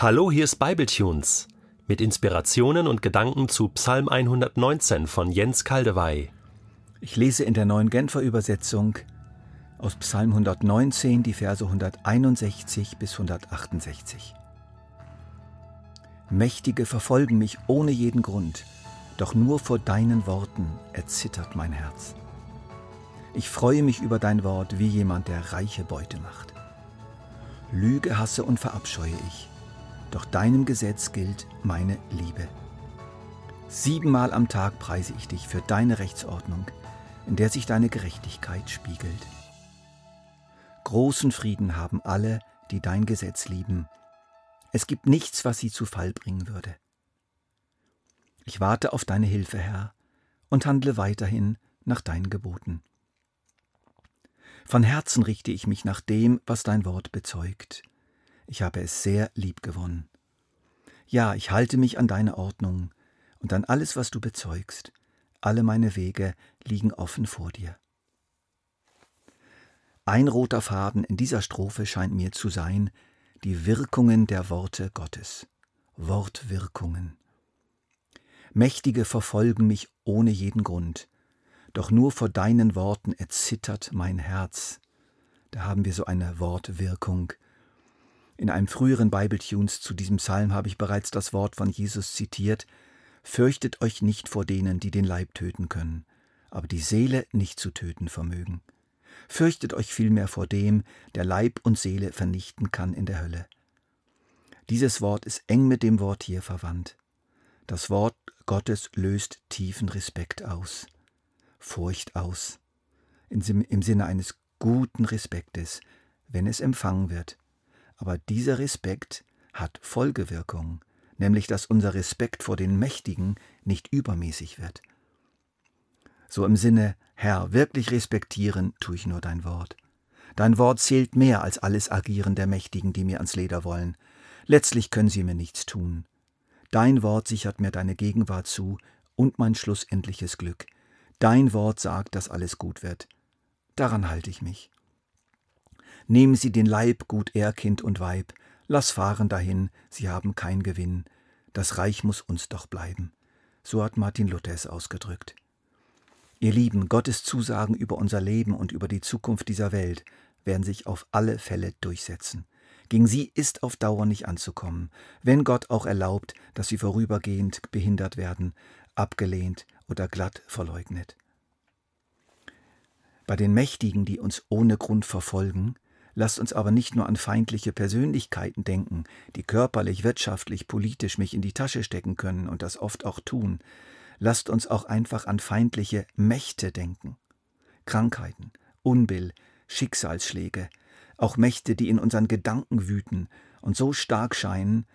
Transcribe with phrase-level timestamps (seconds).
[0.00, 1.48] Hallo, hier ist Bibletunes
[1.88, 6.30] mit Inspirationen und Gedanken zu Psalm 119 von Jens Kaldewey.
[7.00, 8.94] Ich lese in der neuen Genfer Übersetzung
[9.76, 14.36] aus Psalm 119 die Verse 161 bis 168.
[16.30, 18.66] Mächtige verfolgen mich ohne jeden Grund,
[19.16, 22.14] doch nur vor deinen Worten erzittert mein Herz.
[23.34, 26.54] Ich freue mich über dein Wort wie jemand, der reiche Beute macht.
[27.72, 29.48] Lüge hasse und verabscheue ich
[30.10, 32.48] doch deinem Gesetz gilt meine Liebe.
[33.68, 36.66] Siebenmal am Tag preise ich dich für deine Rechtsordnung,
[37.26, 39.26] in der sich deine Gerechtigkeit spiegelt.
[40.84, 42.40] Großen Frieden haben alle,
[42.70, 43.86] die dein Gesetz lieben.
[44.72, 46.74] Es gibt nichts, was sie zu Fall bringen würde.
[48.46, 49.92] Ich warte auf deine Hilfe, Herr,
[50.48, 52.82] und handle weiterhin nach deinen Geboten.
[54.64, 57.82] Von Herzen richte ich mich nach dem, was dein Wort bezeugt.
[58.50, 60.08] Ich habe es sehr lieb gewonnen.
[61.06, 62.92] Ja, ich halte mich an deine Ordnung
[63.40, 64.90] und an alles, was du bezeugst.
[65.42, 67.76] Alle meine Wege liegen offen vor dir.
[70.06, 72.90] Ein roter Faden in dieser Strophe scheint mir zu sein,
[73.44, 75.46] die Wirkungen der Worte Gottes.
[75.98, 77.18] Wortwirkungen.
[78.54, 81.10] Mächtige verfolgen mich ohne jeden Grund,
[81.74, 84.80] doch nur vor deinen Worten erzittert mein Herz.
[85.50, 87.34] Da haben wir so eine Wortwirkung.
[88.38, 92.68] In einem früheren Bibletunes zu diesem Psalm habe ich bereits das Wort von Jesus zitiert:
[93.24, 96.06] Fürchtet euch nicht vor denen, die den Leib töten können,
[96.48, 98.62] aber die Seele nicht zu töten vermögen.
[99.28, 100.84] Fürchtet euch vielmehr vor dem,
[101.16, 103.46] der Leib und Seele vernichten kann in der Hölle.
[104.70, 106.96] Dieses Wort ist eng mit dem Wort hier verwandt.
[107.66, 108.14] Das Wort
[108.46, 110.86] Gottes löst tiefen Respekt aus,
[111.58, 112.60] Furcht aus,
[113.30, 113.42] im
[113.82, 115.80] Sinne eines guten Respektes,
[116.28, 117.36] wenn es empfangen wird
[117.98, 120.82] aber dieser Respekt hat Folgewirkung,
[121.18, 124.82] nämlich dass unser Respekt vor den Mächtigen nicht übermäßig wird.
[126.28, 129.76] So im Sinne, Herr, wirklich respektieren tue ich nur dein Wort.
[130.36, 133.96] Dein Wort zählt mehr als alles Agieren der Mächtigen, die mir ans Leder wollen.
[134.46, 136.04] Letztlich können sie mir nichts tun.
[136.70, 138.78] Dein Wort sichert mir deine Gegenwart zu
[139.16, 140.66] und mein schlussendliches Glück.
[141.18, 143.08] Dein Wort sagt, dass alles gut wird.
[143.74, 144.70] Daran halte ich mich.
[146.10, 148.32] Nehmen Sie den Leib, gut er, Kind und Weib,
[148.66, 151.04] lass fahren dahin, sie haben kein Gewinn,
[151.52, 153.12] das Reich muss uns doch bleiben.
[153.62, 155.36] So hat Martin Luther es ausgedrückt.
[156.40, 160.02] Ihr Lieben, Gottes Zusagen über unser Leben und über die Zukunft dieser Welt
[160.44, 162.46] werden sich auf alle Fälle durchsetzen.
[162.88, 164.90] Gegen sie ist auf Dauer nicht anzukommen,
[165.22, 168.54] wenn Gott auch erlaubt, dass sie vorübergehend behindert werden,
[168.94, 171.18] abgelehnt oder glatt verleugnet.
[173.26, 175.74] Bei den Mächtigen, die uns ohne Grund verfolgen,
[176.14, 179.04] Lasst uns aber nicht nur an feindliche Persönlichkeiten denken,
[179.36, 183.60] die körperlich, wirtschaftlich, politisch mich in die Tasche stecken können und das oft auch tun.
[184.18, 187.16] Lasst uns auch einfach an feindliche Mächte denken.
[187.86, 188.52] Krankheiten,
[188.82, 189.32] Unbill,
[189.68, 190.68] Schicksalsschläge,
[191.16, 193.28] auch Mächte, die in unseren Gedanken wüten
[193.60, 194.86] und so stark scheinen,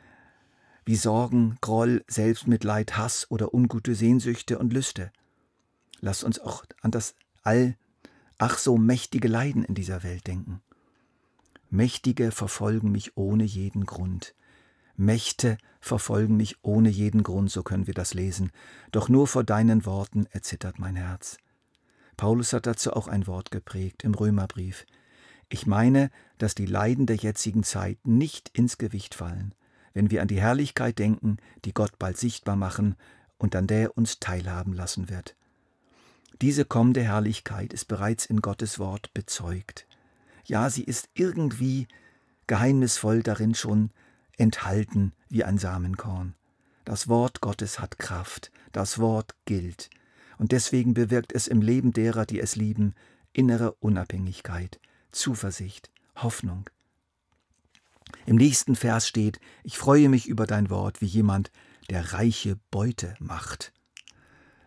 [0.85, 5.11] wie Sorgen, Groll, Selbstmitleid, Hass oder ungute Sehnsüchte und Lüste.
[6.01, 7.77] Lasst uns auch an das all
[8.37, 10.61] ach so mächtige Leiden in dieser Welt denken.
[11.73, 14.35] Mächtige verfolgen mich ohne jeden Grund.
[14.95, 18.51] Mächte verfolgen mich ohne jeden Grund, so können wir das lesen,
[18.91, 21.37] doch nur vor deinen Worten erzittert mein Herz.
[22.15, 24.85] Paulus hat dazu auch ein Wort geprägt im Römerbrief.
[25.49, 29.55] Ich meine, dass die Leiden der jetzigen Zeit nicht ins Gewicht fallen,
[29.95, 32.95] wenn wir an die Herrlichkeit denken, die Gott bald sichtbar machen
[33.39, 35.35] und an der er uns teilhaben lassen wird.
[36.39, 39.87] Diese kommende Herrlichkeit ist bereits in Gottes Wort bezeugt.
[40.45, 41.87] Ja, sie ist irgendwie
[42.47, 43.91] geheimnisvoll darin schon
[44.37, 46.35] enthalten wie ein Samenkorn.
[46.85, 49.89] Das Wort Gottes hat Kraft, das Wort gilt,
[50.37, 52.93] und deswegen bewirkt es im Leben derer, die es lieben,
[53.31, 54.79] innere Unabhängigkeit,
[55.11, 56.69] Zuversicht, Hoffnung.
[58.25, 61.51] Im nächsten Vers steht, ich freue mich über dein Wort wie jemand,
[61.89, 63.71] der reiche Beute macht.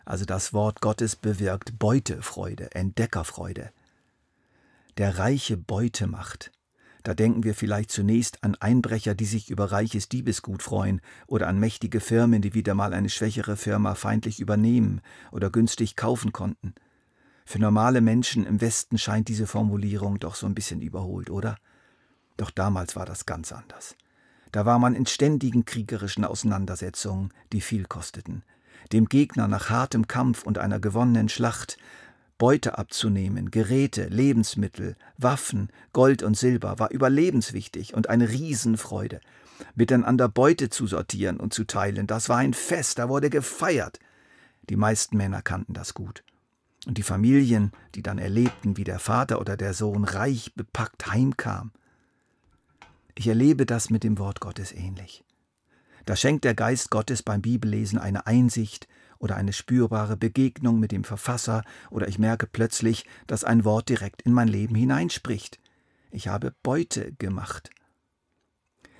[0.05, 3.73] Also das Wort Gottes bewirkt Beutefreude, Entdeckerfreude
[4.99, 6.53] der reiche Beute macht.
[7.03, 11.61] Da denken wir vielleicht zunächst an Einbrecher, die sich über reiches Diebesgut freuen, oder an
[11.61, 15.01] mächtige Firmen, die wieder mal eine schwächere Firma feindlich übernehmen
[15.31, 16.75] oder günstig kaufen konnten.
[17.45, 21.59] Für normale Menschen im Westen scheint diese Formulierung doch so ein bisschen überholt, oder?
[22.37, 23.95] Doch damals war das ganz anders.
[24.51, 28.43] Da war man in ständigen kriegerischen Auseinandersetzungen, die viel kosteten.
[28.93, 31.77] Dem Gegner nach hartem Kampf und einer gewonnenen Schlacht
[32.39, 39.21] Beute abzunehmen, Geräte, Lebensmittel, Waffen, Gold und Silber war überlebenswichtig und eine Riesenfreude.
[39.75, 43.99] Miteinander Beute zu sortieren und zu teilen, das war ein Fest, da wurde gefeiert.
[44.69, 46.25] Die meisten Männer kannten das gut.
[46.87, 51.73] Und die Familien, die dann erlebten, wie der Vater oder der Sohn reich bepackt heimkam.
[53.15, 55.25] Ich erlebe das mit dem Wort Gottes ähnlich.
[56.05, 58.87] Da schenkt der Geist Gottes beim Bibellesen eine Einsicht
[59.19, 64.23] oder eine spürbare Begegnung mit dem Verfasser oder ich merke plötzlich, dass ein Wort direkt
[64.23, 65.59] in mein Leben hineinspricht.
[66.11, 67.71] Ich habe Beute gemacht.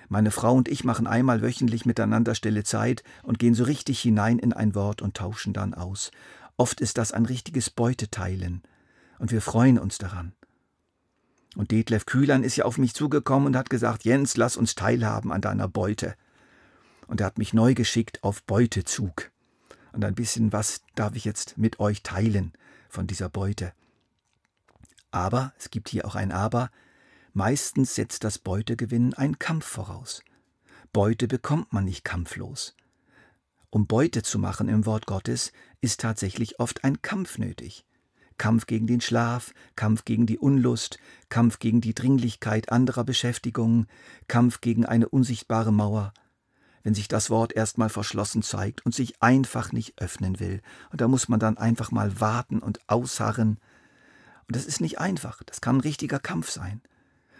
[0.09, 4.39] Meine Frau und ich machen einmal wöchentlich miteinander stille Zeit und gehen so richtig hinein
[4.39, 6.11] in ein Wort und tauschen dann aus.
[6.55, 8.63] Oft ist das ein richtiges Beuteteilen
[9.19, 10.33] und wir freuen uns daran.
[11.55, 15.31] Und Detlef Kühlern ist ja auf mich zugekommen und hat gesagt, Jens, lass uns teilhaben
[15.31, 16.15] an deiner Beute
[17.07, 19.31] und er hat mich neu geschickt auf Beutezug.
[19.97, 22.53] Und ein bisschen was darf ich jetzt mit euch teilen
[22.87, 23.73] von dieser Beute.
[25.09, 26.69] Aber, es gibt hier auch ein Aber,
[27.33, 30.21] meistens setzt das Beutegewinnen einen Kampf voraus.
[30.93, 32.75] Beute bekommt man nicht kampflos.
[33.71, 35.51] Um Beute zu machen im Wort Gottes
[35.81, 37.83] ist tatsächlich oft ein Kampf nötig.
[38.37, 40.99] Kampf gegen den Schlaf, Kampf gegen die Unlust,
[41.29, 43.87] Kampf gegen die Dringlichkeit anderer Beschäftigungen,
[44.27, 46.13] Kampf gegen eine unsichtbare Mauer,
[46.83, 50.61] wenn sich das Wort erstmal verschlossen zeigt und sich einfach nicht öffnen will.
[50.91, 53.59] Und da muss man dann einfach mal warten und ausharren.
[54.47, 56.81] Und das ist nicht einfach, das kann ein richtiger Kampf sein.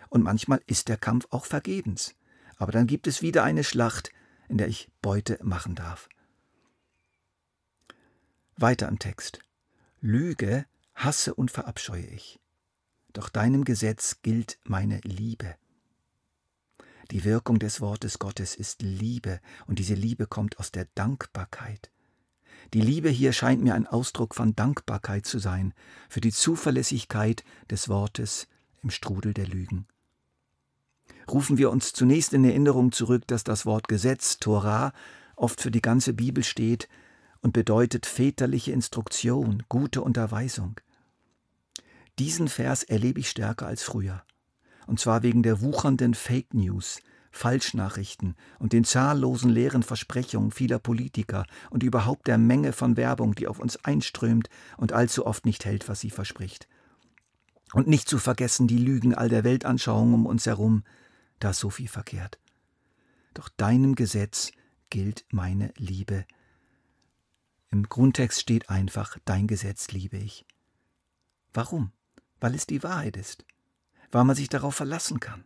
[0.09, 2.15] Und manchmal ist der Kampf auch vergebens.
[2.57, 4.11] Aber dann gibt es wieder eine Schlacht,
[4.49, 6.09] in der ich Beute machen darf.
[8.55, 9.39] Weiter im Text.
[10.01, 12.39] Lüge hasse und verabscheue ich.
[13.13, 15.55] Doch deinem Gesetz gilt meine Liebe.
[17.11, 21.89] Die Wirkung des Wortes Gottes ist Liebe, und diese Liebe kommt aus der Dankbarkeit.
[22.73, 25.73] Die Liebe hier scheint mir ein Ausdruck von Dankbarkeit zu sein
[26.09, 28.47] für die Zuverlässigkeit des Wortes
[28.83, 29.87] im Strudel der Lügen.
[31.31, 34.91] Rufen wir uns zunächst in Erinnerung zurück, dass das Wort Gesetz, Torah,
[35.37, 36.89] oft für die ganze Bibel steht
[37.41, 40.75] und bedeutet väterliche Instruktion, gute Unterweisung.
[42.19, 44.23] Diesen Vers erlebe ich stärker als früher
[44.87, 47.01] und zwar wegen der wuchernden Fake News,
[47.31, 53.47] Falschnachrichten und den zahllosen leeren Versprechungen vieler Politiker und überhaupt der Menge von Werbung, die
[53.47, 56.67] auf uns einströmt und allzu oft nicht hält, was sie verspricht.
[57.73, 60.83] Und nicht zu vergessen die Lügen all der Weltanschauung um uns herum,
[61.39, 62.39] da ist so viel verkehrt.
[63.33, 64.51] Doch deinem Gesetz
[64.89, 66.25] gilt meine Liebe.
[67.69, 70.45] Im Grundtext steht einfach, dein Gesetz liebe ich.
[71.53, 71.91] Warum?
[72.39, 73.45] Weil es die Wahrheit ist
[74.11, 75.43] weil man sich darauf verlassen kann,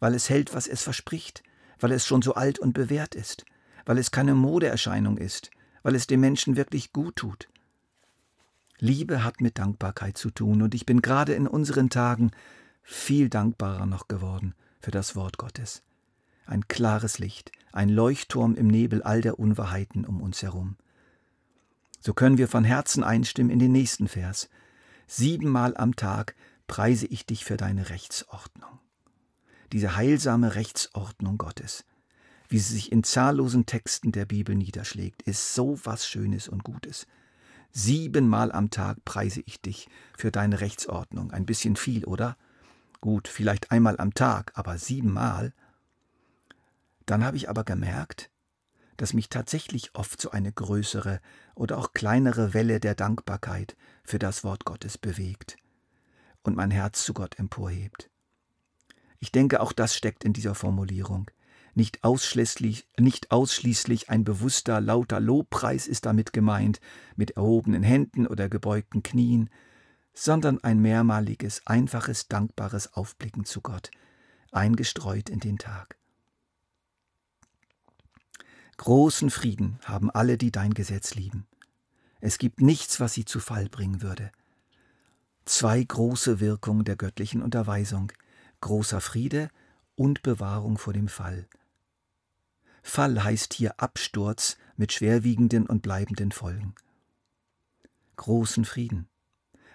[0.00, 1.42] weil es hält, was es verspricht,
[1.80, 3.44] weil es schon so alt und bewährt ist,
[3.86, 5.50] weil es keine Modeerscheinung ist,
[5.82, 7.48] weil es dem Menschen wirklich gut tut.
[8.78, 12.30] Liebe hat mit Dankbarkeit zu tun, und ich bin gerade in unseren Tagen
[12.82, 15.82] viel dankbarer noch geworden für das Wort Gottes.
[16.46, 20.76] Ein klares Licht, ein Leuchtturm im Nebel all der Unwahrheiten um uns herum.
[22.00, 24.48] So können wir von Herzen einstimmen in den nächsten Vers.
[25.06, 26.34] Siebenmal am Tag
[26.68, 28.78] preise ich dich für deine Rechtsordnung.
[29.72, 31.84] Diese heilsame Rechtsordnung Gottes,
[32.48, 37.06] wie sie sich in zahllosen Texten der Bibel niederschlägt, ist so was Schönes und Gutes.
[37.72, 41.32] Siebenmal am Tag preise ich dich für deine Rechtsordnung.
[41.32, 42.36] Ein bisschen viel, oder?
[43.00, 45.52] Gut, vielleicht einmal am Tag, aber siebenmal.
[47.06, 48.30] Dann habe ich aber gemerkt,
[48.96, 51.20] dass mich tatsächlich oft so eine größere
[51.54, 55.56] oder auch kleinere Welle der Dankbarkeit für das Wort Gottes bewegt
[56.48, 58.10] und mein Herz zu Gott emporhebt.
[59.20, 61.30] Ich denke, auch das steckt in dieser Formulierung.
[61.74, 66.80] Nicht ausschließlich, nicht ausschließlich ein bewusster, lauter Lobpreis ist damit gemeint,
[67.16, 69.50] mit erhobenen Händen oder gebeugten Knien,
[70.14, 73.90] sondern ein mehrmaliges, einfaches, dankbares Aufblicken zu Gott,
[74.50, 75.98] eingestreut in den Tag.
[78.78, 81.46] Großen Frieden haben alle, die dein Gesetz lieben.
[82.20, 84.32] Es gibt nichts, was sie zu Fall bringen würde
[85.48, 88.12] zwei große Wirkungen der göttlichen Unterweisung,
[88.60, 89.50] großer Friede
[89.96, 91.48] und Bewahrung vor dem Fall.
[92.82, 96.74] Fall heißt hier Absturz mit schwerwiegenden und bleibenden Folgen.
[98.16, 99.08] Großen Frieden.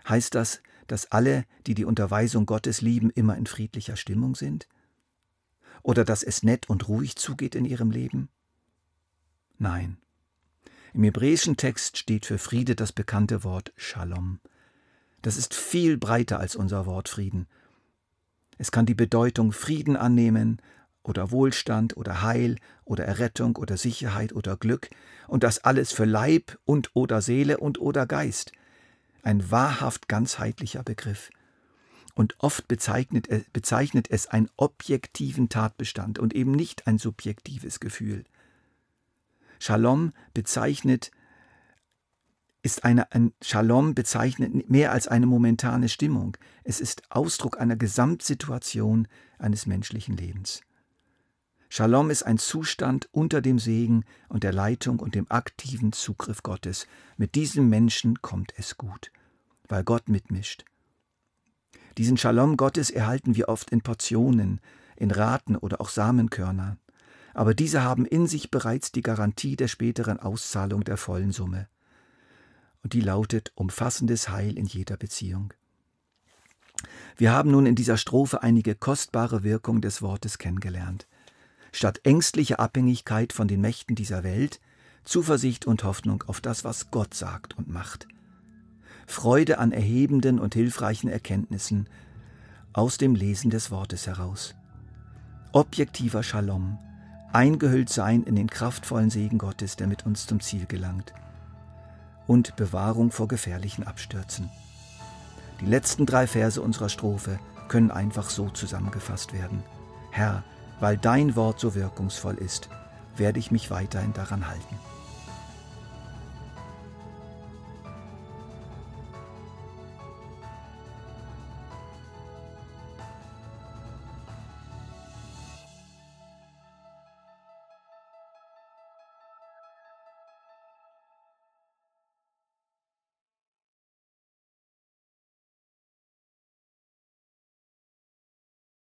[0.07, 4.67] Heißt das, dass alle, die die Unterweisung Gottes lieben, immer in friedlicher Stimmung sind?
[5.81, 8.29] Oder dass es nett und ruhig zugeht in ihrem Leben?
[9.57, 9.97] Nein.
[10.93, 14.39] Im hebräischen Text steht für Friede das bekannte Wort Shalom,
[15.23, 17.47] das ist viel breiter als unser Wort Frieden.
[18.59, 20.61] Es kann die Bedeutung Frieden annehmen
[21.01, 24.89] oder Wohlstand oder Heil oder Errettung oder Sicherheit oder Glück
[25.27, 28.51] und das alles für Leib und oder Seele und oder Geist.
[29.23, 31.29] ein wahrhaft ganzheitlicher Begriff.
[32.13, 38.25] Und oft bezeichnet, bezeichnet es einen objektiven Tatbestand und eben nicht ein subjektives Gefühl.
[39.59, 41.11] Shalom bezeichnet
[42.63, 46.37] ist eine, ein Shalom bezeichnet mehr als eine momentane Stimmung.
[46.63, 50.61] Es ist Ausdruck einer Gesamtsituation eines menschlichen Lebens.
[51.67, 56.87] Shalom ist ein Zustand unter dem Segen und der Leitung und dem aktiven Zugriff Gottes.
[57.17, 59.11] Mit diesem Menschen kommt es gut,
[59.67, 60.63] weil Gott mitmischt.
[61.97, 64.61] Diesen Shalom Gottes erhalten wir oft in Portionen,
[64.95, 66.77] in Raten oder auch Samenkörner.
[67.33, 71.67] Aber diese haben in sich bereits die Garantie der späteren Auszahlung der vollen Summe
[72.83, 75.53] und die lautet umfassendes Heil in jeder Beziehung.
[77.15, 81.07] Wir haben nun in dieser Strophe einige kostbare Wirkungen des Wortes kennengelernt.
[81.71, 84.59] Statt ängstlicher Abhängigkeit von den Mächten dieser Welt,
[85.05, 88.07] Zuversicht und Hoffnung auf das, was Gott sagt und macht.
[89.07, 91.87] Freude an erhebenden und hilfreichen Erkenntnissen
[92.73, 94.55] aus dem Lesen des Wortes heraus.
[95.51, 96.79] Objektiver Shalom,
[97.31, 101.13] eingehüllt sein in den kraftvollen Segen Gottes, der mit uns zum Ziel gelangt
[102.27, 104.49] und Bewahrung vor gefährlichen Abstürzen.
[105.59, 109.63] Die letzten drei Verse unserer Strophe können einfach so zusammengefasst werden.
[110.11, 110.43] Herr,
[110.79, 112.69] weil dein Wort so wirkungsvoll ist,
[113.15, 114.77] werde ich mich weiterhin daran halten.